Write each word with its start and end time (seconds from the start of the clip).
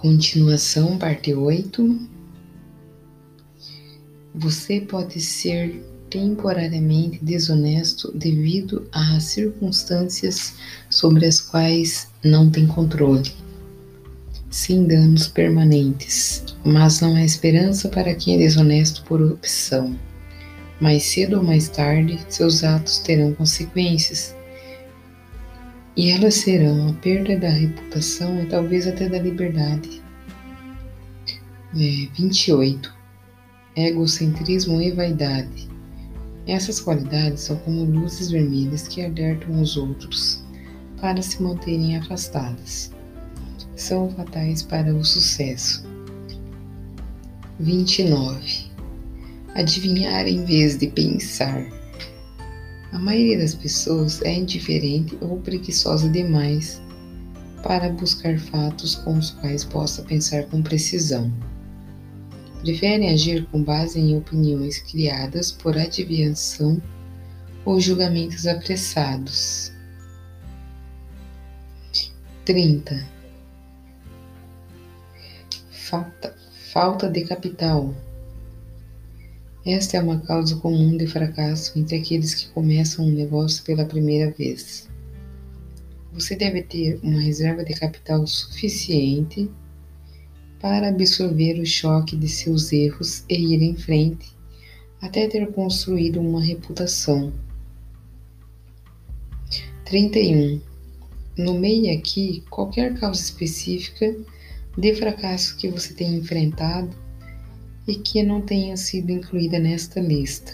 Continuação, 0.00 0.96
parte 0.96 1.34
8. 1.34 2.08
Você 4.34 4.80
pode 4.80 5.20
ser 5.20 5.84
temporariamente 6.08 7.22
desonesto 7.22 8.10
devido 8.16 8.88
a 8.92 9.20
circunstâncias 9.20 10.54
sobre 10.88 11.26
as 11.26 11.42
quais 11.42 12.08
não 12.24 12.48
tem 12.48 12.66
controle, 12.66 13.30
sem 14.48 14.86
danos 14.86 15.28
permanentes, 15.28 16.44
mas 16.64 17.02
não 17.02 17.14
há 17.14 17.22
esperança 17.22 17.90
para 17.90 18.14
quem 18.14 18.36
é 18.36 18.38
desonesto 18.38 19.04
por 19.04 19.20
opção. 19.20 19.94
Mais 20.80 21.02
cedo 21.02 21.36
ou 21.36 21.42
mais 21.42 21.68
tarde, 21.68 22.18
seus 22.30 22.64
atos 22.64 23.00
terão 23.00 23.34
consequências. 23.34 24.34
E 25.96 26.10
elas 26.10 26.34
serão 26.34 26.88
a 26.88 26.92
perda 26.94 27.38
da 27.38 27.48
reputação 27.48 28.42
e 28.42 28.46
talvez 28.46 28.86
até 28.86 29.08
da 29.08 29.18
liberdade. 29.18 30.02
É, 31.74 32.08
28. 32.16 32.94
Egocentrismo 33.76 34.80
e 34.80 34.90
vaidade. 34.92 35.68
Essas 36.46 36.80
qualidades 36.80 37.42
são 37.42 37.56
como 37.56 37.84
luzes 37.84 38.30
vermelhas 38.30 38.88
que 38.88 39.04
alertam 39.04 39.60
os 39.60 39.76
outros 39.76 40.44
para 41.00 41.22
se 41.22 41.42
manterem 41.42 41.96
afastadas. 41.96 42.92
São 43.76 44.10
fatais 44.10 44.62
para 44.62 44.94
o 44.94 45.04
sucesso. 45.04 45.84
29 47.58 48.70
adivinhar 49.54 50.26
em 50.26 50.44
vez 50.44 50.76
de 50.76 50.86
pensar. 50.88 51.66
A 52.92 52.98
maioria 52.98 53.38
das 53.38 53.54
pessoas 53.54 54.20
é 54.22 54.32
indiferente 54.32 55.16
ou 55.20 55.40
preguiçosa 55.40 56.08
demais 56.08 56.82
para 57.62 57.88
buscar 57.90 58.38
fatos 58.38 58.96
com 58.96 59.16
os 59.16 59.30
quais 59.30 59.64
possa 59.64 60.02
pensar 60.02 60.44
com 60.46 60.60
precisão. 60.60 61.32
Preferem 62.62 63.10
agir 63.10 63.46
com 63.46 63.62
base 63.62 63.98
em 63.98 64.16
opiniões 64.16 64.80
criadas 64.80 65.52
por 65.52 65.78
adivinhação 65.78 66.82
ou 67.64 67.80
julgamentos 67.80 68.46
apressados. 68.46 69.72
30. 72.44 73.06
Falta, 75.70 76.34
falta 76.72 77.08
de 77.08 77.24
capital. 77.24 77.94
Esta 79.64 79.98
é 79.98 80.02
uma 80.02 80.18
causa 80.20 80.56
comum 80.56 80.96
de 80.96 81.06
fracasso 81.06 81.78
entre 81.78 81.96
aqueles 81.96 82.34
que 82.34 82.48
começam 82.48 83.04
um 83.04 83.12
negócio 83.12 83.62
pela 83.62 83.84
primeira 83.84 84.30
vez. 84.30 84.88
Você 86.14 86.34
deve 86.34 86.62
ter 86.62 86.98
uma 87.02 87.20
reserva 87.20 87.62
de 87.62 87.74
capital 87.74 88.26
suficiente 88.26 89.50
para 90.58 90.88
absorver 90.88 91.60
o 91.60 91.66
choque 91.66 92.16
de 92.16 92.26
seus 92.26 92.72
erros 92.72 93.22
e 93.28 93.54
ir 93.54 93.62
em 93.62 93.76
frente 93.76 94.34
até 95.00 95.28
ter 95.28 95.46
construído 95.52 96.20
uma 96.20 96.42
reputação. 96.42 97.30
31. 99.84 100.60
Nomeie 101.36 101.90
aqui 101.90 102.42
qualquer 102.48 102.98
causa 102.98 103.20
específica 103.20 104.16
de 104.76 104.94
fracasso 104.94 105.56
que 105.56 105.68
você 105.68 105.92
tenha 105.92 106.16
enfrentado 106.16 106.94
e 107.90 107.96
que 107.96 108.22
não 108.22 108.40
tenha 108.40 108.76
sido 108.76 109.10
incluída 109.10 109.58
nesta 109.58 110.00
lista. 110.00 110.52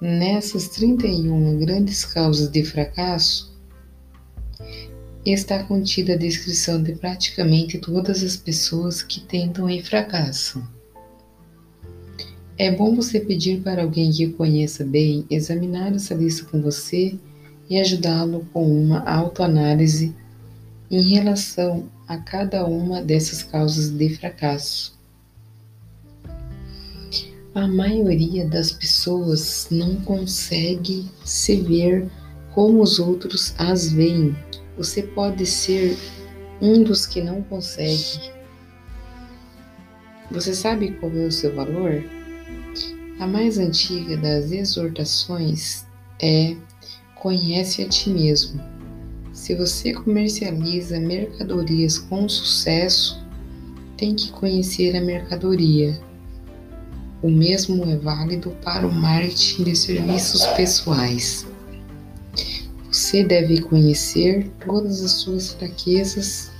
Nessas 0.00 0.68
31 0.68 1.58
grandes 1.58 2.04
causas 2.04 2.50
de 2.50 2.64
fracasso, 2.64 3.54
está 5.24 5.62
contida 5.62 6.14
a 6.14 6.18
descrição 6.18 6.82
de 6.82 6.92
praticamente 6.94 7.78
todas 7.78 8.22
as 8.22 8.36
pessoas 8.36 9.02
que 9.02 9.20
tentam 9.20 9.70
e 9.70 9.82
fracassam. 9.82 10.66
É 12.58 12.70
bom 12.70 12.94
você 12.94 13.18
pedir 13.20 13.62
para 13.62 13.82
alguém 13.82 14.12
que 14.12 14.28
conheça 14.28 14.84
bem 14.84 15.24
examinar 15.30 15.94
essa 15.94 16.14
lista 16.14 16.44
com 16.44 16.60
você 16.60 17.18
e 17.70 17.80
ajudá-lo 17.80 18.46
com 18.52 18.64
uma 18.64 19.00
autoanálise 19.08 20.14
em 20.90 21.02
relação 21.02 21.88
a 22.06 22.18
cada 22.18 22.66
uma 22.66 23.00
dessas 23.00 23.42
causas 23.42 23.90
de 23.90 24.08
fracasso. 24.10 24.94
A 27.54 27.68
maioria 27.68 28.44
das 28.48 28.72
pessoas 28.72 29.68
não 29.70 29.94
consegue 30.00 31.08
se 31.24 31.54
ver 31.60 32.10
como 32.52 32.82
os 32.82 32.98
outros 32.98 33.54
as 33.56 33.92
veem. 33.92 34.36
Você 34.76 35.04
pode 35.04 35.46
ser 35.46 35.96
um 36.60 36.82
dos 36.82 37.06
que 37.06 37.20
não 37.20 37.42
consegue. 37.42 38.32
Você 40.32 40.52
sabe 40.52 40.94
qual 40.98 41.12
é 41.12 41.26
o 41.26 41.30
seu 41.30 41.54
valor? 41.54 42.02
A 43.20 43.26
mais 43.26 43.56
antiga 43.56 44.16
das 44.16 44.50
exortações 44.50 45.86
é: 46.20 46.56
conhece 47.14 47.82
a 47.82 47.88
ti 47.88 48.10
mesmo. 48.10 48.60
Se 49.32 49.54
você 49.54 49.92
comercializa 49.94 50.98
mercadorias 50.98 51.98
com 51.98 52.28
sucesso, 52.28 53.24
tem 53.96 54.16
que 54.16 54.32
conhecer 54.32 54.96
a 54.96 55.00
mercadoria. 55.00 55.96
O 57.24 57.30
mesmo 57.30 57.90
é 57.90 57.96
válido 57.96 58.50
para 58.62 58.86
o 58.86 58.92
marketing 58.92 59.64
de 59.64 59.74
serviços 59.74 60.46
pessoais. 60.48 61.46
Você 62.92 63.24
deve 63.24 63.62
conhecer 63.62 64.50
todas 64.62 65.02
as 65.02 65.12
suas 65.12 65.54
fraquezas 65.54 66.50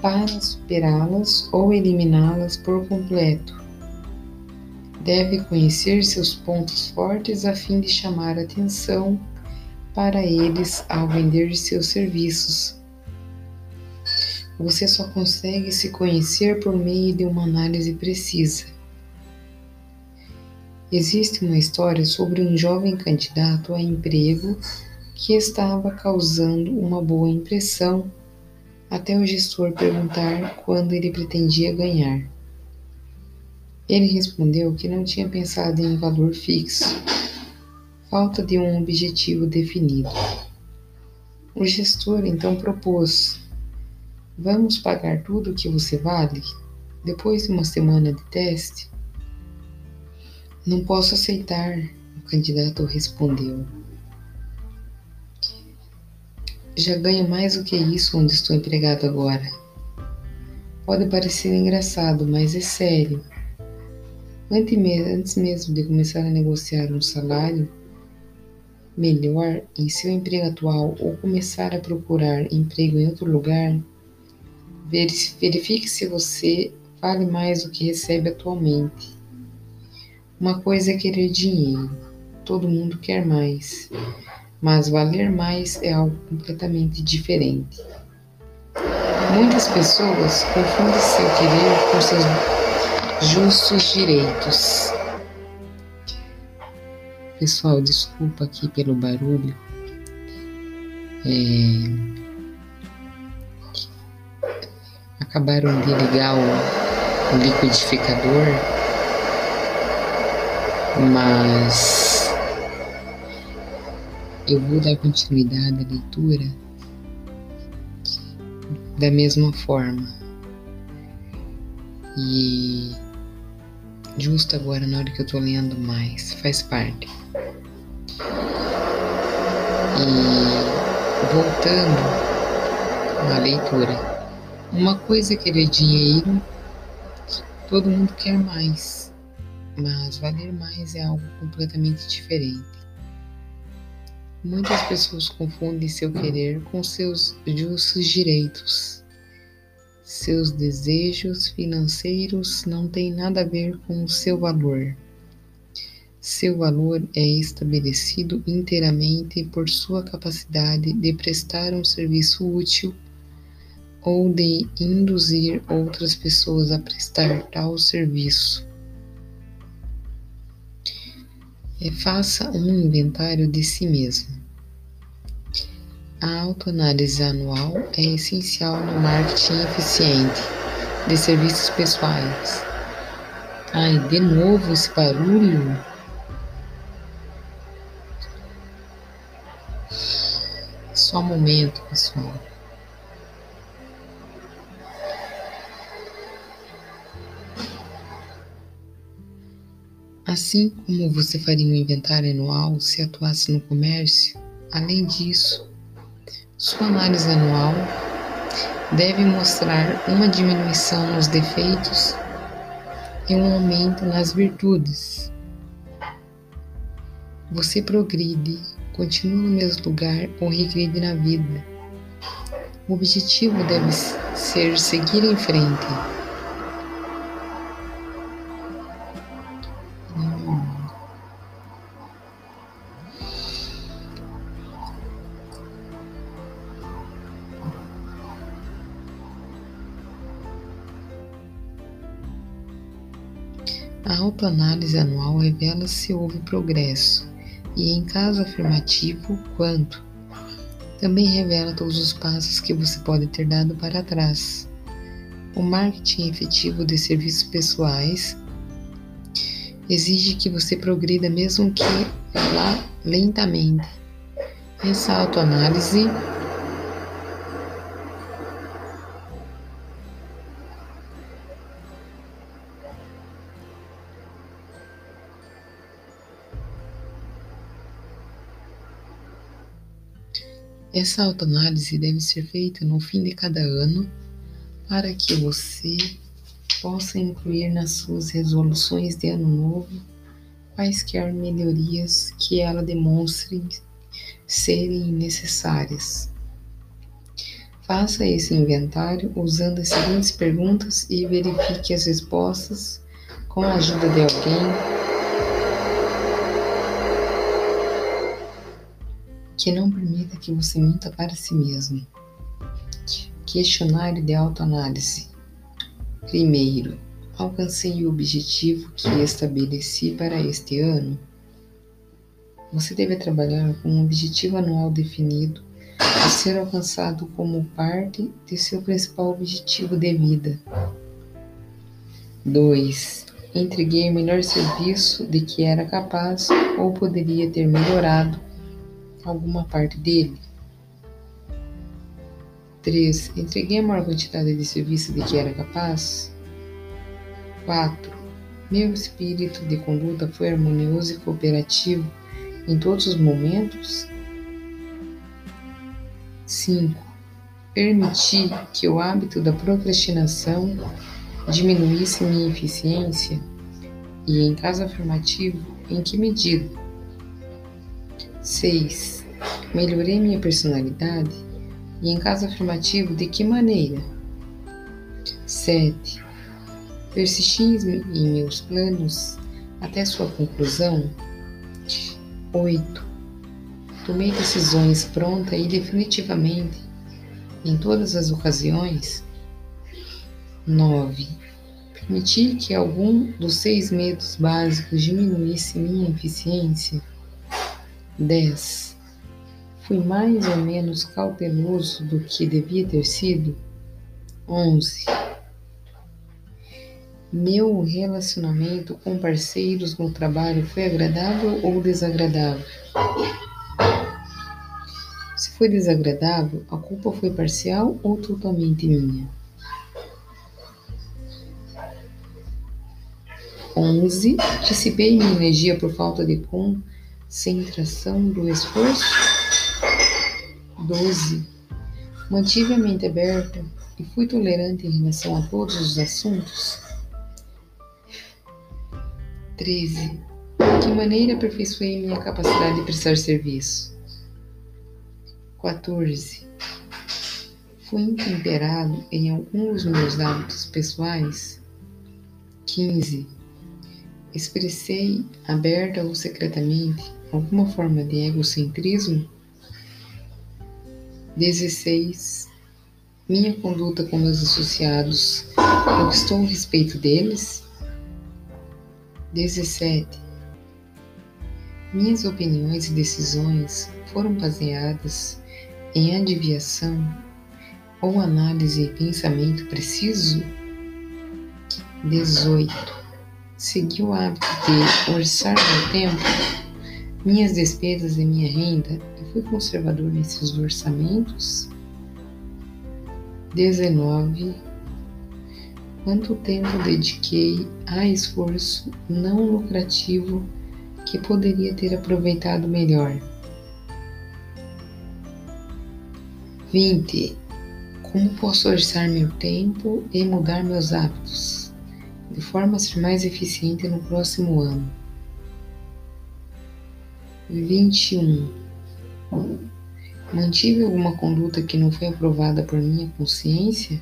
para 0.00 0.26
superá-las 0.40 1.46
ou 1.52 1.74
eliminá-las 1.74 2.56
por 2.56 2.88
completo. 2.88 3.62
Deve 5.04 5.44
conhecer 5.44 6.02
seus 6.02 6.36
pontos 6.36 6.88
fortes 6.92 7.44
a 7.44 7.54
fim 7.54 7.78
de 7.78 7.88
chamar 7.90 8.38
atenção 8.38 9.20
para 9.94 10.24
eles 10.24 10.86
ao 10.88 11.06
vender 11.06 11.54
seus 11.54 11.88
serviços. 11.88 12.80
Você 14.58 14.88
só 14.88 15.06
consegue 15.08 15.70
se 15.70 15.90
conhecer 15.90 16.60
por 16.60 16.74
meio 16.74 17.14
de 17.14 17.26
uma 17.26 17.44
análise 17.44 17.92
precisa. 17.92 18.71
Existe 20.92 21.42
uma 21.42 21.56
história 21.56 22.04
sobre 22.04 22.42
um 22.42 22.54
jovem 22.54 22.98
candidato 22.98 23.72
a 23.72 23.80
emprego 23.80 24.58
que 25.14 25.32
estava 25.32 25.90
causando 25.90 26.70
uma 26.70 27.00
boa 27.00 27.30
impressão 27.30 28.12
até 28.90 29.18
o 29.18 29.24
gestor 29.24 29.72
perguntar 29.72 30.56
quando 30.66 30.92
ele 30.92 31.10
pretendia 31.10 31.74
ganhar. 31.74 32.30
Ele 33.88 34.04
respondeu 34.04 34.74
que 34.74 34.86
não 34.86 35.02
tinha 35.02 35.26
pensado 35.26 35.80
em 35.80 35.94
um 35.94 35.98
valor 35.98 36.34
fixo, 36.34 37.02
falta 38.10 38.44
de 38.44 38.58
um 38.58 38.78
objetivo 38.78 39.46
definido. 39.46 40.10
O 41.54 41.64
gestor 41.64 42.26
então 42.26 42.54
propôs: 42.56 43.40
Vamos 44.36 44.76
pagar 44.76 45.22
tudo 45.22 45.52
o 45.52 45.54
que 45.54 45.70
você 45.70 45.96
vale? 45.96 46.42
Depois 47.02 47.44
de 47.44 47.52
uma 47.52 47.64
semana 47.64 48.12
de 48.12 48.22
teste, 48.24 48.91
não 50.66 50.84
posso 50.84 51.14
aceitar, 51.14 51.78
o 52.16 52.22
candidato 52.28 52.84
respondeu. 52.84 53.66
Já 56.76 56.96
ganho 56.96 57.28
mais 57.28 57.56
do 57.56 57.64
que 57.64 57.76
isso 57.76 58.16
onde 58.16 58.32
estou 58.32 58.56
empregado 58.56 59.06
agora. 59.06 59.46
Pode 60.86 61.06
parecer 61.06 61.52
engraçado, 61.52 62.26
mas 62.26 62.54
é 62.54 62.60
sério. 62.60 63.22
Antes 64.50 65.36
mesmo 65.36 65.74
de 65.74 65.84
começar 65.84 66.20
a 66.20 66.30
negociar 66.30 66.92
um 66.92 67.00
salário 67.00 67.68
melhor 68.96 69.62
em 69.78 69.88
seu 69.88 70.10
emprego 70.10 70.46
atual 70.46 70.94
ou 71.00 71.16
começar 71.16 71.74
a 71.74 71.80
procurar 71.80 72.52
emprego 72.52 72.98
em 72.98 73.06
outro 73.06 73.30
lugar, 73.30 73.78
verifique 74.90 75.88
se 75.88 76.06
você 76.06 76.72
vale 77.00 77.26
mais 77.26 77.64
do 77.64 77.70
que 77.70 77.86
recebe 77.86 78.28
atualmente. 78.28 79.21
Uma 80.42 80.58
coisa 80.58 80.90
é 80.90 80.96
querer 80.96 81.28
dinheiro, 81.28 81.88
todo 82.44 82.68
mundo 82.68 82.98
quer 82.98 83.24
mais, 83.24 83.88
mas 84.60 84.88
valer 84.88 85.30
mais 85.30 85.80
é 85.80 85.92
algo 85.92 86.16
completamente 86.28 87.00
diferente. 87.00 87.80
Muitas 89.36 89.68
pessoas 89.68 90.42
confundem 90.52 91.00
seu 91.00 91.24
querer 91.36 91.92
com 91.92 92.00
seus 92.00 92.24
justos 93.30 93.92
direitos. 93.92 94.92
Pessoal, 97.38 97.80
desculpa 97.80 98.42
aqui 98.42 98.66
pelo 98.66 98.96
barulho. 98.96 99.56
É... 101.24 101.84
Acabaram 105.20 105.80
de 105.82 105.94
ligar 105.94 106.34
o 106.34 107.36
liquidificador 107.36 108.81
mas 111.00 112.34
eu 114.48 114.60
vou 114.60 114.80
dar 114.80 114.96
continuidade 114.96 115.84
à 115.84 115.88
leitura 115.88 116.62
da 118.98 119.10
mesma 119.10 119.52
forma. 119.52 120.06
E 122.16 122.92
justo 124.18 124.54
agora, 124.56 124.86
na 124.86 124.98
hora 124.98 125.10
que 125.10 125.22
eu 125.22 125.26
tô 125.26 125.38
lendo 125.38 125.78
mais, 125.78 126.34
faz 126.34 126.62
parte. 126.62 127.08
E 129.98 131.32
voltando 131.32 131.98
à 133.34 133.38
leitura, 133.38 133.98
uma 134.72 134.96
coisa 134.98 135.34
é 135.34 135.36
querer 135.36 135.68
dinheiro, 135.68 136.40
todo 137.68 137.90
mundo 137.90 138.12
quer 138.14 138.38
mais, 138.38 139.01
mas 139.76 140.18
valer 140.18 140.52
mais 140.52 140.94
é 140.94 141.02
algo 141.02 141.22
completamente 141.40 142.06
diferente. 142.08 142.82
Muitas 144.44 144.82
pessoas 144.82 145.28
confundem 145.28 145.88
seu 145.88 146.12
querer 146.12 146.60
com 146.64 146.82
seus 146.82 147.36
justos 147.46 148.06
direitos. 148.06 149.04
Seus 150.02 150.50
desejos 150.50 151.48
financeiros 151.48 152.64
não 152.64 152.88
têm 152.88 153.14
nada 153.14 153.42
a 153.42 153.44
ver 153.44 153.78
com 153.86 154.02
o 154.02 154.08
seu 154.08 154.38
valor. 154.38 154.96
Seu 156.20 156.58
valor 156.58 157.02
é 157.14 157.24
estabelecido 157.24 158.42
inteiramente 158.46 159.44
por 159.44 159.68
sua 159.68 160.02
capacidade 160.02 160.92
de 160.92 161.12
prestar 161.14 161.72
um 161.72 161.84
serviço 161.84 162.44
útil 162.44 162.92
ou 164.02 164.28
de 164.28 164.66
induzir 164.80 165.62
outras 165.68 166.16
pessoas 166.16 166.72
a 166.72 166.78
prestar 166.80 167.42
tal 167.44 167.78
serviço. 167.78 168.71
Faça 171.90 172.50
um 172.50 172.68
inventário 172.80 173.48
de 173.48 173.64
si 173.64 173.86
mesmo. 173.86 174.40
A 176.20 176.40
autoanálise 176.42 177.22
anual 177.22 177.76
é 177.96 178.02
essencial 178.02 178.78
no 178.78 179.00
marketing 179.00 179.62
eficiente 179.62 180.40
de 181.08 181.16
serviços 181.16 181.70
pessoais. 181.70 182.64
Ai, 183.72 183.98
de 184.08 184.20
novo 184.20 184.72
esse 184.72 184.94
barulho. 184.94 185.76
Só 190.94 191.18
um 191.18 191.24
momento, 191.24 191.80
pessoal. 191.90 192.32
Assim 200.32 200.70
como 200.70 201.10
você 201.10 201.38
faria 201.38 201.66
um 201.66 201.74
inventário 201.74 202.30
anual 202.30 202.80
se 202.80 203.02
atuasse 203.02 203.52
no 203.52 203.60
comércio, 203.60 204.40
além 204.72 205.04
disso, 205.04 205.68
sua 206.56 206.86
análise 206.86 207.28
anual 207.28 207.74
deve 208.96 209.26
mostrar 209.26 210.02
uma 210.08 210.26
diminuição 210.26 211.14
nos 211.14 211.26
defeitos 211.26 212.14
e 213.28 213.34
um 213.34 213.56
aumento 213.56 214.06
nas 214.06 214.32
virtudes. 214.32 215.30
Você 217.50 217.82
progride 217.82 218.58
continua 218.94 219.36
no 219.36 219.50
mesmo 219.50 219.84
lugar 219.84 220.30
ou 220.40 220.48
regride 220.48 220.98
na 220.98 221.14
vida. 221.14 221.62
O 222.88 222.94
objetivo 222.94 223.62
deve 223.64 223.92
ser 224.34 224.78
seguir 224.78 225.24
em 225.24 225.36
frente. 225.36 226.21
Autoanálise 244.42 244.98
anual 244.98 245.38
revela 245.38 245.86
se 245.86 246.12
houve 246.12 246.40
progresso 246.40 247.30
e, 247.76 247.92
em 247.92 248.04
caso 248.04 248.42
afirmativo, 248.42 249.38
quanto. 249.56 250.02
Também 251.00 251.26
revela 251.26 251.72
todos 251.72 251.96
os 251.96 252.12
passos 252.12 252.58
que 252.58 252.74
você 252.74 252.98
pode 253.00 253.28
ter 253.28 253.46
dado 253.46 253.74
para 253.76 254.02
trás. 254.02 254.68
O 255.54 255.62
marketing 255.62 256.30
efetivo 256.30 256.84
de 256.84 256.98
serviços 256.98 257.44
pessoais 257.44 258.36
exige 259.88 260.34
que 260.34 260.50
você 260.50 260.76
progrida 260.76 261.30
mesmo 261.30 261.72
que 261.72 261.84
lá 262.54 262.84
lentamente. 263.04 263.86
Essa 264.82 265.18
autoanálise 265.18 266.06
Essa 280.92 281.24
autoanálise 281.24 281.96
deve 281.96 282.20
ser 282.20 282.46
feita 282.46 282.84
no 282.84 283.00
fim 283.00 283.22
de 283.22 283.34
cada 283.34 283.60
ano 283.60 284.10
para 284.86 285.14
que 285.14 285.34
você 285.36 285.96
possa 286.82 287.18
incluir 287.18 287.70
nas 287.70 287.92
suas 287.92 288.28
resoluções 288.30 289.16
de 289.16 289.30
ano 289.30 289.48
novo 289.48 289.88
quaisquer 290.74 291.32
melhorias 291.32 292.34
que 292.38 292.60
ela 292.60 292.82
demonstre 292.82 293.62
serem 294.46 295.12
necessárias. 295.12 296.30
Faça 297.86 298.26
esse 298.26 298.54
inventário 298.54 299.32
usando 299.34 299.80
as 299.80 299.88
seguintes 299.88 300.30
perguntas 300.30 301.06
e 301.08 301.26
verifique 301.26 301.94
as 301.94 302.04
respostas 302.04 303.00
com 303.48 303.62
a 303.62 303.74
ajuda 303.74 304.08
de 304.10 304.20
alguém 304.20 305.01
que 309.62 309.70
não 309.70 309.88
permita 309.88 310.36
que 310.36 310.52
você 310.52 310.80
minta 310.80 311.08
para 311.08 311.36
si 311.36 311.54
mesmo. 311.54 312.04
Questionário 313.46 314.20
de 314.20 314.34
autoanálise. 314.34 315.28
Primeiro, 316.22 316.98
alcancei 317.38 318.04
o 318.04 318.08
objetivo 318.08 318.90
que 318.96 319.08
estabeleci 319.20 320.16
para 320.18 320.40
este 320.40 320.80
ano? 320.80 321.16
Você 322.72 322.92
deve 322.92 323.14
trabalhar 323.14 323.72
com 323.80 323.88
um 323.88 324.04
objetivo 324.04 324.56
anual 324.56 324.90
definido 324.90 325.62
a 325.96 326.28
ser 326.28 326.58
alcançado 326.58 327.26
como 327.36 327.64
parte 327.76 328.32
de 328.44 328.56
seu 328.56 328.82
principal 328.82 329.30
objetivo 329.30 329.96
de 329.96 330.12
vida. 330.12 330.58
2. 332.44 333.26
Entreguei 333.54 334.10
o 334.10 334.14
melhor 334.14 334.42
serviço 334.42 335.24
de 335.24 335.40
que 335.42 335.62
era 335.62 335.84
capaz 335.84 336.48
ou 336.76 336.92
poderia 336.92 337.48
ter 337.48 337.68
melhorado 337.68 338.40
alguma 339.30 339.64
parte 339.64 339.96
dele. 339.98 340.38
3. 342.82 343.32
Entreguei 343.36 343.78
a 343.78 343.82
maior 343.82 344.04
quantidade 344.04 344.54
de 344.54 344.64
serviço 344.64 345.12
de 345.12 345.22
que 345.24 345.36
era 345.36 345.52
capaz. 345.54 346.32
4. 347.64 348.12
Meu 348.70 348.92
espírito 348.92 349.64
de 349.66 349.76
conduta 349.78 350.26
foi 350.28 350.50
harmonioso 350.50 351.14
e 351.14 351.18
cooperativo 351.18 352.10
em 352.66 352.78
todos 352.78 353.06
os 353.06 353.16
momentos. 353.16 354.08
5. 356.46 357.00
Permiti 357.74 358.50
que 358.72 358.88
o 358.88 359.00
hábito 359.00 359.40
da 359.40 359.52
procrastinação 359.52 360.76
diminuísse 361.48 362.24
minha 362.24 362.48
eficiência? 362.48 363.40
E, 364.26 364.40
em 364.40 364.54
caso 364.54 364.84
afirmativo, 364.84 365.58
em 365.90 366.02
que 366.02 366.16
medida? 366.16 366.81
6. 368.42 369.24
Melhorei 369.72 370.18
minha 370.18 370.38
personalidade? 370.40 371.30
E 372.02 372.10
em 372.10 372.18
caso 372.18 372.46
afirmativo, 372.46 373.14
de 373.14 373.26
que 373.26 373.44
maneira? 373.44 374.02
7. 375.46 376.24
Persisti 377.14 377.62
em 377.62 378.32
meus 378.32 378.60
planos 378.62 379.38
até 379.80 380.04
sua 380.04 380.26
conclusão? 380.30 381.08
8. 382.52 383.06
Tomei 384.04 384.32
decisões 384.32 385.04
pronta 385.04 385.56
e 385.56 385.68
definitivamente 385.68 386.78
em 387.64 387.76
todas 387.76 388.16
as 388.16 388.32
ocasiões? 388.32 389.22
9. 390.66 391.28
Permiti 391.94 392.56
que 392.56 392.74
algum 392.74 393.30
dos 393.38 393.54
seis 393.58 393.92
medos 393.92 394.34
básicos 394.34 395.00
diminuísse 395.00 395.78
minha 395.78 396.10
eficiência? 396.10 397.00
10. 398.18 398.96
Fui 399.86 399.98
mais 399.98 400.46
ou 400.48 400.56
menos 400.56 401.04
cauteloso 401.04 402.04
do 402.04 402.20
que 402.20 402.46
devia 402.46 402.86
ter 402.86 403.04
sido? 403.04 403.56
11. 404.48 405.06
Meu 407.32 407.80
relacionamento 407.80 408.94
com 409.02 409.18
parceiros 409.18 409.96
no 409.96 410.12
trabalho 410.12 410.66
foi 410.66 410.84
agradável 410.84 411.60
ou 411.64 411.80
desagradável? 411.80 412.64
Se 415.36 415.50
foi 415.52 415.68
desagradável, 415.68 416.62
a 416.70 416.76
culpa 416.76 417.10
foi 417.10 417.30
parcial 417.30 417.98
ou 418.02 418.18
totalmente 418.18 418.86
minha? 418.86 419.28
11. 423.74 424.36
Dissipei 424.68 425.16
minha 425.16 425.32
energia 425.32 425.78
por 425.78 425.92
falta 425.94 426.24
de 426.24 426.36
concentração 427.32 428.28
do 428.28 428.46
esforço. 428.46 429.02
12. 430.80 431.48
Mantive 432.30 432.74
a 432.74 432.78
mente 432.78 433.06
aberta 433.06 433.64
e 433.98 434.04
fui 434.04 434.26
tolerante 434.26 434.86
em 434.86 434.98
relação 434.98 435.38
a 435.38 435.46
todos 435.46 435.80
os 435.80 435.98
assuntos. 435.98 436.78
13. 439.56 440.08
De 440.10 440.86
que 440.86 440.88
maneira 440.88 441.32
aperfeiçoei 441.32 442.02
minha 442.02 442.20
capacidade 442.20 442.76
de 442.76 442.84
prestar 442.84 443.16
serviço? 443.16 443.96
14. 445.62 446.46
Fui 447.88 448.02
intemperado 448.02 449.06
em 449.10 449.30
alguns 449.30 449.84
dos 449.84 449.92
meus 449.92 450.20
hábitos 450.20 450.66
pessoais? 450.66 451.62
15 452.66 453.26
Expressei, 454.34 455.26
aberta 455.46 456.02
ou 456.02 456.14
secretamente, 456.14 457.12
alguma 457.30 457.66
forma 457.66 458.02
de 458.02 458.16
egocentrismo? 458.28 459.28
16. 461.36 462.48
Minha 463.28 463.52
conduta 463.54 464.04
com 464.04 464.18
meus 464.18 464.42
associados 464.42 465.46
conquistou 465.84 466.40
o 466.40 466.46
respeito 466.46 466.96
deles? 466.96 467.62
17. 469.34 470.18
Minhas 471.92 472.24
opiniões 472.24 472.88
e 472.88 472.92
decisões 472.92 473.90
foram 474.06 474.32
baseadas 474.32 475.42
em 475.94 476.16
adivinhação 476.16 476.96
ou 478.00 478.18
análise 478.18 478.84
e 478.84 478.88
pensamento 478.94 479.66
preciso? 479.66 480.42
18 482.04 483.01
segui 483.62 484.02
o 484.02 484.12
hábito 484.12 484.44
de 484.66 485.12
orçar 485.12 485.54
meu 485.54 485.92
tempo, 485.92 486.20
minhas 487.24 487.54
despesas 487.54 488.18
e 488.18 488.24
minha 488.24 488.50
renda 488.50 488.98
e 489.20 489.32
fui 489.32 489.40
conservador 489.42 490.12
nesses 490.12 490.58
orçamentos. 490.58 491.68
19. 493.54 494.52
Quanto 496.02 496.34
tempo 496.36 496.76
dediquei 496.82 497.68
a 497.86 498.04
esforço 498.04 498.90
não 499.08 499.40
lucrativo 499.44 500.44
que 501.06 501.18
poderia 501.18 501.72
ter 501.72 501.94
aproveitado 501.94 502.66
melhor? 502.66 503.16
20. 506.72 507.36
Como 508.02 508.28
posso 508.30 508.68
orçar 508.68 509.08
meu 509.08 509.30
tempo 509.34 510.02
e 510.12 510.24
mudar 510.24 510.64
meus 510.64 510.92
hábitos? 510.92 511.61
De 512.32 512.40
forma 512.40 512.76
a 512.76 512.78
ser 512.78 513.00
mais 513.00 513.24
eficiente 513.24 513.86
no 513.88 513.98
próximo 514.00 514.60
ano. 514.60 514.90
21. 517.48 518.50
Mantive 520.32 520.84
alguma 520.84 521.16
conduta 521.16 521.62
que 521.62 521.76
não 521.76 521.92
foi 521.92 522.08
aprovada 522.08 522.62
por 522.62 522.78
minha 522.80 523.08
consciência? 523.18 524.00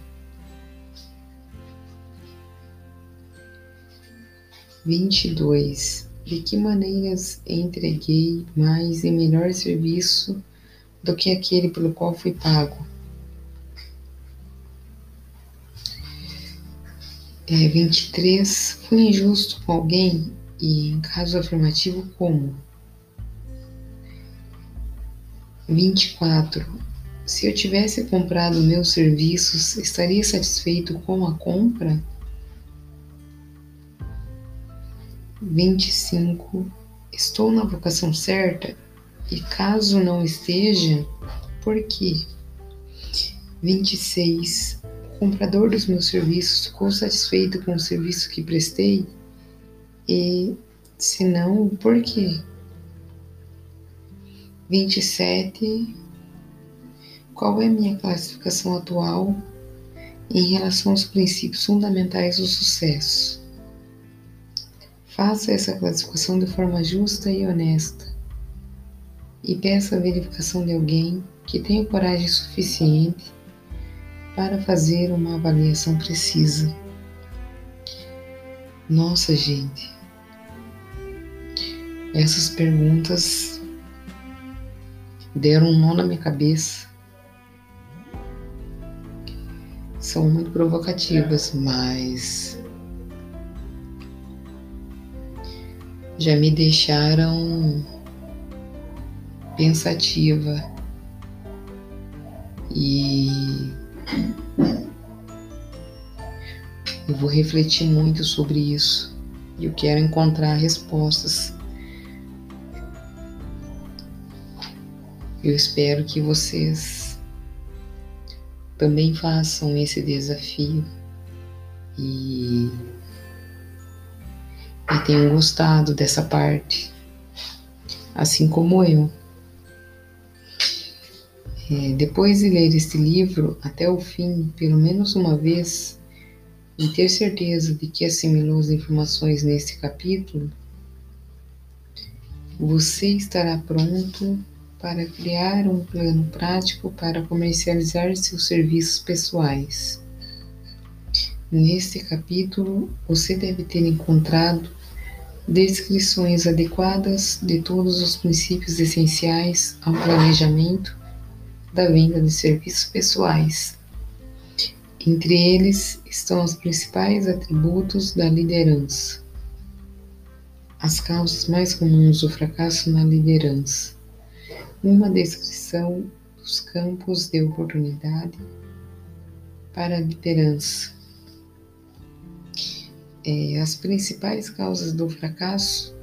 22. 4.87 6.09
De 6.25 6.41
que 6.41 6.57
maneiras 6.57 7.43
entreguei 7.45 8.47
mais 8.57 9.03
e 9.03 9.11
melhor 9.11 9.53
serviço 9.53 10.41
do 11.03 11.17
que 11.17 11.33
aquele 11.33 11.71
pelo 11.71 11.93
qual 11.93 12.15
fui 12.15 12.33
pago? 12.33 12.90
É, 17.53 17.67
23. 17.67 18.79
Fui 18.89 19.09
injusto 19.09 19.61
com 19.65 19.73
alguém? 19.73 20.33
E 20.61 20.91
em 20.91 21.01
caso 21.01 21.37
afirmativo, 21.37 22.09
como? 22.17 22.55
24. 25.69 26.65
Se 27.27 27.49
eu 27.49 27.55
tivesse 27.55 28.05
comprado 28.05 28.63
meus 28.63 28.93
serviços, 28.93 29.77
estaria 29.77 30.23
satisfeito 30.23 30.95
com 31.01 31.27
a 31.27 31.35
compra? 31.35 32.01
25. 35.43 36.71
Estou 37.13 37.51
na 37.51 37.65
vocação 37.65 38.15
certa? 38.15 38.77
E 39.29 39.41
caso 39.41 39.99
não 39.99 40.25
esteja, 40.25 41.05
por 41.65 41.83
quê? 41.83 42.15
26 43.61 44.80
comprador 45.21 45.69
dos 45.69 45.87
meus 45.87 46.07
serviços 46.07 46.69
ficou 46.69 46.91
satisfeito 46.91 47.63
com 47.63 47.75
o 47.75 47.79
serviço 47.79 48.31
que 48.31 48.43
prestei? 48.43 49.07
E, 50.09 50.57
se 50.97 51.25
não, 51.25 51.69
por 51.69 52.01
quê? 52.01 52.41
27. 54.71 55.95
Qual 57.35 57.61
é 57.61 57.67
a 57.67 57.71
minha 57.71 57.97
classificação 57.99 58.79
atual 58.79 59.37
em 60.31 60.53
relação 60.53 60.93
aos 60.93 61.05
princípios 61.05 61.67
fundamentais 61.67 62.39
do 62.39 62.47
sucesso? 62.47 63.45
Faça 65.05 65.53
essa 65.53 65.77
classificação 65.79 66.39
de 66.39 66.47
forma 66.47 66.83
justa 66.83 67.31
e 67.31 67.47
honesta 67.47 68.11
e 69.45 69.55
peça 69.55 69.97
a 69.97 70.01
verificação 70.01 70.65
de 70.65 70.73
alguém 70.73 71.23
que 71.47 71.61
tenha 71.61 71.85
coragem 71.85 72.29
suficiente 72.29 73.33
para 74.41 74.59
fazer 74.63 75.13
uma 75.13 75.35
avaliação 75.35 75.99
precisa. 75.99 76.75
Nossa, 78.89 79.37
gente, 79.37 79.95
essas 82.15 82.49
perguntas 82.49 83.61
deram 85.35 85.67
um 85.67 85.79
nó 85.79 85.93
na 85.93 86.05
minha 86.05 86.19
cabeça. 86.19 86.89
São 89.99 90.31
muito 90.31 90.51
provocativas, 90.53 91.53
mas 91.55 92.59
já 96.17 96.35
me 96.37 96.51
deixaram 96.51 97.85
pensativa 99.59 100.65
e 102.75 103.79
eu 107.09 107.17
vou 107.17 107.29
refletir 107.29 107.89
muito 107.89 108.23
sobre 108.23 108.59
isso 108.59 109.19
e 109.59 109.65
eu 109.65 109.73
quero 109.73 110.01
encontrar 110.01 110.55
respostas. 110.55 111.53
Eu 115.43 115.55
espero 115.55 116.05
que 116.05 116.21
vocês 116.21 117.19
também 118.79 119.15
façam 119.15 119.77
esse 119.77 120.01
desafio 120.01 120.85
e, 121.99 122.71
e 124.91 124.99
tenham 125.05 125.35
gostado 125.35 125.95
dessa 125.95 126.23
parte, 126.23 126.93
assim 128.15 128.49
como 128.49 128.85
eu. 128.85 129.11
É, 131.71 131.93
depois 131.93 132.41
de 132.41 132.51
ler 132.51 132.75
este 132.75 132.99
livro 132.99 133.57
até 133.63 133.89
o 133.89 134.01
fim, 134.01 134.53
pelo 134.57 134.77
menos 134.77 135.15
uma 135.15 135.37
vez, 135.37 136.01
e 136.77 136.89
ter 136.89 137.09
certeza 137.09 137.73
de 137.73 137.87
que 137.87 138.05
assimilou 138.05 138.59
as 138.59 138.71
informações 138.71 139.45
neste 139.45 139.79
capítulo, 139.79 140.51
você 142.59 143.11
estará 143.11 143.57
pronto 143.59 144.37
para 144.81 145.07
criar 145.07 145.69
um 145.69 145.85
plano 145.85 146.25
prático 146.33 146.91
para 146.91 147.23
comercializar 147.23 148.17
seus 148.17 148.49
serviços 148.49 148.99
pessoais. 148.99 150.03
Neste 151.53 152.01
capítulo, 152.01 152.91
você 153.07 153.37
deve 153.37 153.63
ter 153.63 153.87
encontrado 153.87 154.69
descrições 155.47 156.49
adequadas 156.49 157.39
de 157.43 157.61
todos 157.61 158.03
os 158.03 158.17
princípios 158.17 158.81
essenciais 158.81 159.77
ao 159.83 159.93
planejamento 159.93 161.00
da 161.73 161.89
venda 161.89 162.21
de 162.21 162.31
serviços 162.31 162.85
pessoais. 162.85 163.79
Entre 165.07 165.35
eles 165.35 166.01
estão 166.05 166.45
os 166.45 166.55
principais 166.55 167.27
atributos 167.27 168.15
da 168.15 168.29
liderança. 168.29 169.23
As 170.79 171.01
causas 171.01 171.47
mais 171.49 171.75
comuns 171.75 172.21
do 172.21 172.29
fracasso 172.29 172.91
na 172.91 173.05
liderança. 173.05 173.95
Uma 174.83 175.09
descrição 175.11 176.05
dos 176.37 176.61
campos 176.61 177.29
de 177.29 177.43
oportunidade 177.43 178.39
para 179.73 179.97
a 179.97 180.01
liderança. 180.01 180.93
É, 183.25 183.61
as 183.61 183.75
principais 183.75 184.51
causas 184.51 184.93
do 184.93 185.09
fracasso 185.09 185.95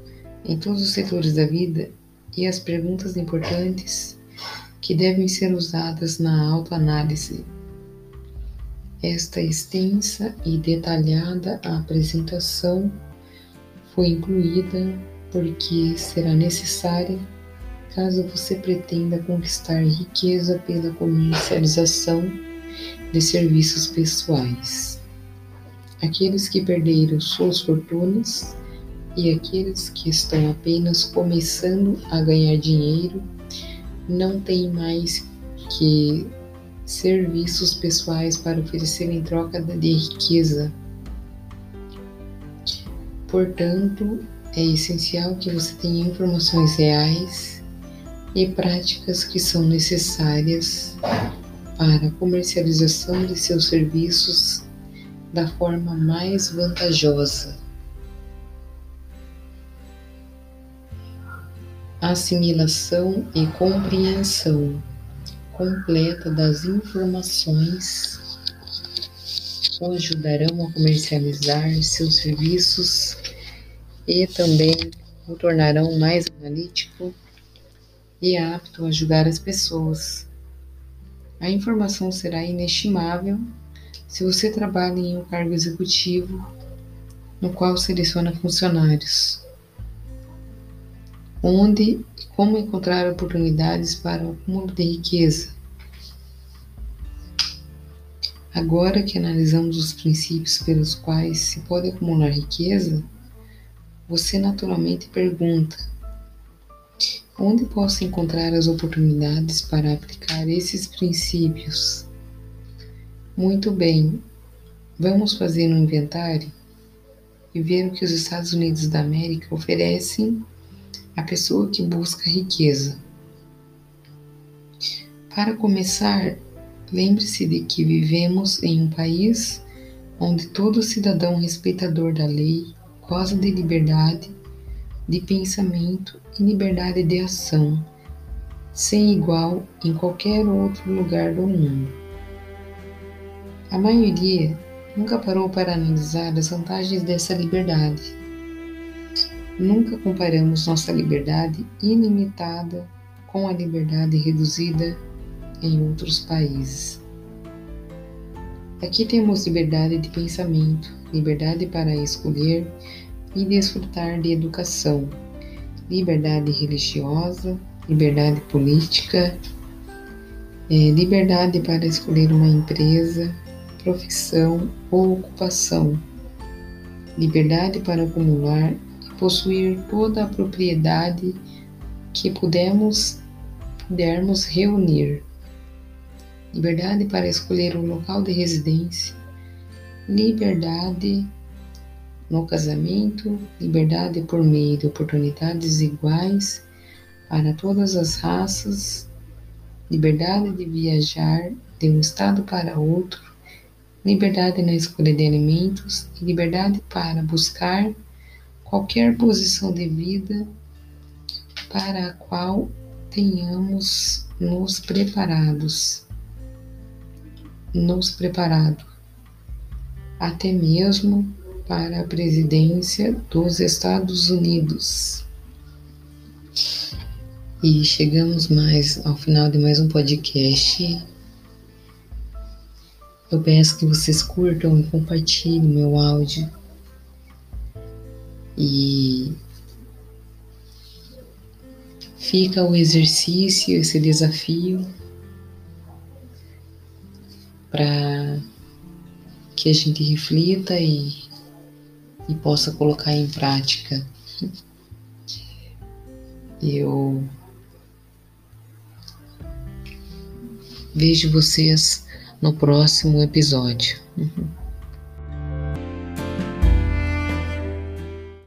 em 0.46 0.58
todos 0.58 0.82
os 0.82 0.94
setores 0.94 1.34
da 1.34 1.46
vida 1.46 1.92
e 2.36 2.48
as 2.48 2.60
perguntas 2.60 3.18
importantes 3.18 4.17
que 4.88 4.96
devem 4.96 5.28
ser 5.28 5.54
usadas 5.54 6.18
na 6.18 6.50
autoanálise. 6.50 7.44
Esta 9.04 9.42
extensa 9.42 10.34
e 10.46 10.58
detalhada 10.58 11.60
apresentação 11.62 12.90
foi 13.94 14.08
incluída 14.12 14.98
porque 15.30 15.98
será 15.98 16.34
necessária 16.34 17.20
caso 17.94 18.24
você 18.30 18.56
pretenda 18.56 19.20
conquistar 19.20 19.84
riqueza 19.84 20.58
pela 20.60 20.94
comercialização 20.94 22.24
de 23.12 23.20
serviços 23.20 23.88
pessoais. 23.88 25.02
Aqueles 26.02 26.48
que 26.48 26.64
perderam 26.64 27.20
suas 27.20 27.60
fortunas 27.60 28.56
e 29.18 29.34
aqueles 29.34 29.90
que 29.90 30.10
estão 30.10 30.50
apenas 30.50 31.04
começando 31.04 32.00
a 32.10 32.22
ganhar 32.22 32.56
dinheiro 32.56 33.22
não 34.08 34.40
têm 34.40 34.72
mais 34.72 35.28
que 35.78 36.28
serviços 36.86 37.74
pessoais 37.74 38.38
para 38.38 38.60
oferecer 38.60 39.12
em 39.12 39.22
troca 39.22 39.62
de 39.62 39.94
riqueza. 39.94 40.72
Portanto, 43.28 44.20
é 44.56 44.64
essencial 44.64 45.36
que 45.36 45.52
você 45.52 45.74
tenha 45.76 46.08
informações 46.08 46.76
reais 46.78 47.62
e 48.34 48.48
práticas 48.48 49.24
que 49.24 49.40
são 49.40 49.64
necessárias 49.64 50.96
para 51.78 52.08
a 52.08 52.12
comercialização 52.12 53.26
de 53.26 53.38
seus 53.38 53.68
serviços 53.68 54.64
da 55.34 55.48
forma 55.48 55.96
mais 55.96 56.50
vantajosa. 56.52 57.67
Assimilação 62.10 63.28
e 63.36 63.46
compreensão 63.48 64.82
completa 65.52 66.32
das 66.32 66.64
informações 66.64 68.40
o 69.82 69.92
ajudarão 69.92 70.68
a 70.68 70.72
comercializar 70.72 71.70
seus 71.84 72.16
serviços 72.16 73.18
e 74.08 74.26
também 74.26 74.74
o 75.28 75.36
tornarão 75.36 76.00
mais 76.00 76.28
analítico 76.40 77.14
e 78.22 78.38
apto 78.38 78.86
a 78.86 78.88
ajudar 78.88 79.28
as 79.28 79.38
pessoas. 79.38 80.30
A 81.42 81.50
informação 81.50 82.10
será 82.10 82.42
inestimável 82.42 83.38
se 84.08 84.24
você 84.24 84.50
trabalha 84.50 84.98
em 84.98 85.18
um 85.18 85.26
cargo 85.26 85.54
executivo 85.54 86.42
no 87.42 87.52
qual 87.52 87.76
seleciona 87.76 88.34
funcionários. 88.34 89.46
Onde 91.50 91.84
e 91.92 92.26
como 92.36 92.58
encontrar 92.58 93.10
oportunidades 93.10 93.96
para 93.96 94.22
o 94.22 94.34
acúmulo 94.34 94.68
de 94.68 94.84
riqueza. 94.84 95.56
Agora 98.54 99.02
que 99.02 99.18
analisamos 99.18 99.78
os 99.78 99.94
princípios 99.94 100.58
pelos 100.58 100.94
quais 100.94 101.40
se 101.40 101.62
pode 101.62 101.88
acumular 101.88 102.32
riqueza, 102.32 103.02
você 104.10 104.38
naturalmente 104.38 105.08
pergunta: 105.08 105.78
Onde 107.40 107.64
posso 107.64 108.04
encontrar 108.04 108.54
as 108.54 108.68
oportunidades 108.68 109.62
para 109.62 109.94
aplicar 109.94 110.50
esses 110.50 110.86
princípios? 110.86 112.06
Muito 113.38 113.72
bem, 113.72 114.22
vamos 115.00 115.38
fazer 115.38 115.72
um 115.74 115.78
inventário 115.78 116.52
e 117.56 117.62
ver 117.62 117.88
o 117.88 117.92
que 117.92 118.04
os 118.04 118.12
Estados 118.12 118.52
Unidos 118.52 118.88
da 118.88 119.00
América 119.00 119.56
oferecem 119.56 120.46
à 121.18 121.24
pessoa 121.24 121.70
que 121.70 121.82
busca 121.82 122.30
riqueza. 122.30 122.98
Para 125.36 125.56
começar, 125.58 126.38
lembre-se 126.94 127.46
de 127.46 127.62
que 127.62 127.84
vivemos 127.84 128.64
em 128.64 128.84
um 128.84 128.90
país 128.90 129.62
onde 130.20 130.48
todo 130.48 130.82
cidadão 130.82 131.40
respeitador 131.40 132.14
da 132.14 132.26
lei 132.26 132.74
goza 133.02 133.36
de 133.36 133.52
liberdade 133.52 134.32
de 135.08 135.22
pensamento 135.22 136.20
e 136.38 136.44
liberdade 136.44 137.02
de 137.04 137.22
ação, 137.22 137.84
sem 138.74 139.14
igual 139.14 139.64
em 139.84 139.94
qualquer 139.94 140.46
outro 140.46 140.92
lugar 140.92 141.34
do 141.34 141.44
mundo. 141.44 141.88
A 143.72 143.78
maioria 143.78 144.58
nunca 144.96 145.18
parou 145.18 145.50
para 145.50 145.74
analisar 145.74 146.38
as 146.38 146.50
vantagens 146.50 147.04
dessa 147.04 147.34
liberdade. 147.34 148.27
Nunca 149.60 149.98
comparamos 149.98 150.68
nossa 150.68 150.92
liberdade 150.92 151.66
ilimitada 151.82 152.88
com 153.28 153.48
a 153.48 153.54
liberdade 153.54 154.16
reduzida 154.18 154.96
em 155.64 155.82
outros 155.82 156.20
países. 156.20 157.02
Aqui 158.84 159.06
temos 159.06 159.48
liberdade 159.48 159.98
de 159.98 160.10
pensamento, 160.10 160.94
liberdade 161.12 161.66
para 161.66 161.96
escolher 161.96 162.72
e 163.36 163.44
desfrutar 163.46 164.22
de 164.22 164.34
educação, 164.34 165.10
liberdade 165.90 166.52
religiosa, 166.52 167.60
liberdade 167.90 168.40
política, 168.42 169.36
é, 170.70 170.92
liberdade 170.92 171.60
para 171.62 171.86
escolher 171.86 172.32
uma 172.32 172.48
empresa, 172.48 173.34
profissão 173.84 174.70
ou 174.92 175.14
ocupação, 175.14 175.98
liberdade 177.18 177.80
para 177.80 178.04
acumular 178.04 178.76
possuir 179.18 179.80
toda 179.90 180.24
a 180.24 180.28
propriedade 180.28 181.36
que 182.14 182.32
pudermos, 182.32 183.20
pudermos 183.88 184.46
reunir, 184.46 185.24
liberdade 186.54 187.06
para 187.06 187.28
escolher 187.28 187.76
o 187.76 187.86
local 187.86 188.24
de 188.24 188.32
residência, 188.32 189.16
liberdade 190.08 191.28
no 192.30 192.46
casamento, 192.46 193.40
liberdade 193.60 194.22
por 194.22 194.44
meio 194.44 194.78
de 194.78 194.88
oportunidades 194.88 195.82
iguais 195.82 196.66
para 197.30 197.54
todas 197.54 197.96
as 197.96 198.18
raças, 198.18 199.10
liberdade 199.90 200.52
de 200.52 200.66
viajar 200.66 201.52
de 201.80 201.90
um 201.90 202.00
estado 202.00 202.44
para 202.44 202.80
outro, 202.80 203.22
liberdade 204.04 204.62
na 204.62 204.74
escolha 204.74 205.14
de 205.14 205.26
alimentos 205.26 206.10
e 206.20 206.26
liberdade 206.26 206.82
para 206.90 207.22
buscar 207.22 207.94
qualquer 208.70 209.16
posição 209.18 209.74
de 209.74 209.88
vida 209.88 210.46
para 211.70 212.08
a 212.08 212.14
qual 212.14 212.70
tenhamos 213.10 214.26
nos 214.40 214.80
preparados, 214.80 216.06
nos 217.74 218.12
preparado, 218.12 218.86
até 220.20 220.52
mesmo 220.52 221.34
para 221.68 222.02
a 222.02 222.04
presidência 222.04 223.14
dos 223.32 223.60
Estados 223.60 224.30
Unidos. 224.30 225.26
E 227.64 227.84
chegamos 227.84 228.48
mais 228.48 229.04
ao 229.06 229.16
final 229.16 229.50
de 229.50 229.58
mais 229.58 229.80
um 229.80 229.88
podcast. 229.88 231.06
Eu 233.32 233.42
peço 233.42 233.78
que 233.78 233.86
vocês 233.86 234.22
curtam 234.22 234.80
e 234.80 234.84
compartilhem 234.84 235.62
meu 235.62 235.98
áudio. 235.98 236.57
E 238.58 239.34
fica 242.18 242.64
o 242.64 242.76
exercício, 242.76 243.78
esse 243.78 244.00
desafio 244.00 244.86
para 247.70 248.40
que 249.56 249.70
a 249.70 249.74
gente 249.74 250.04
reflita 250.04 250.80
e 250.80 251.28
e 252.28 252.36
possa 252.36 252.72
colocar 252.74 253.14
em 253.14 253.28
prática. 253.28 254.06
Eu 256.62 257.24
vejo 260.94 261.32
vocês 261.32 262.06
no 262.42 262.54
próximo 262.54 263.22
episódio. 263.22 264.00
Uhum. 264.18 264.67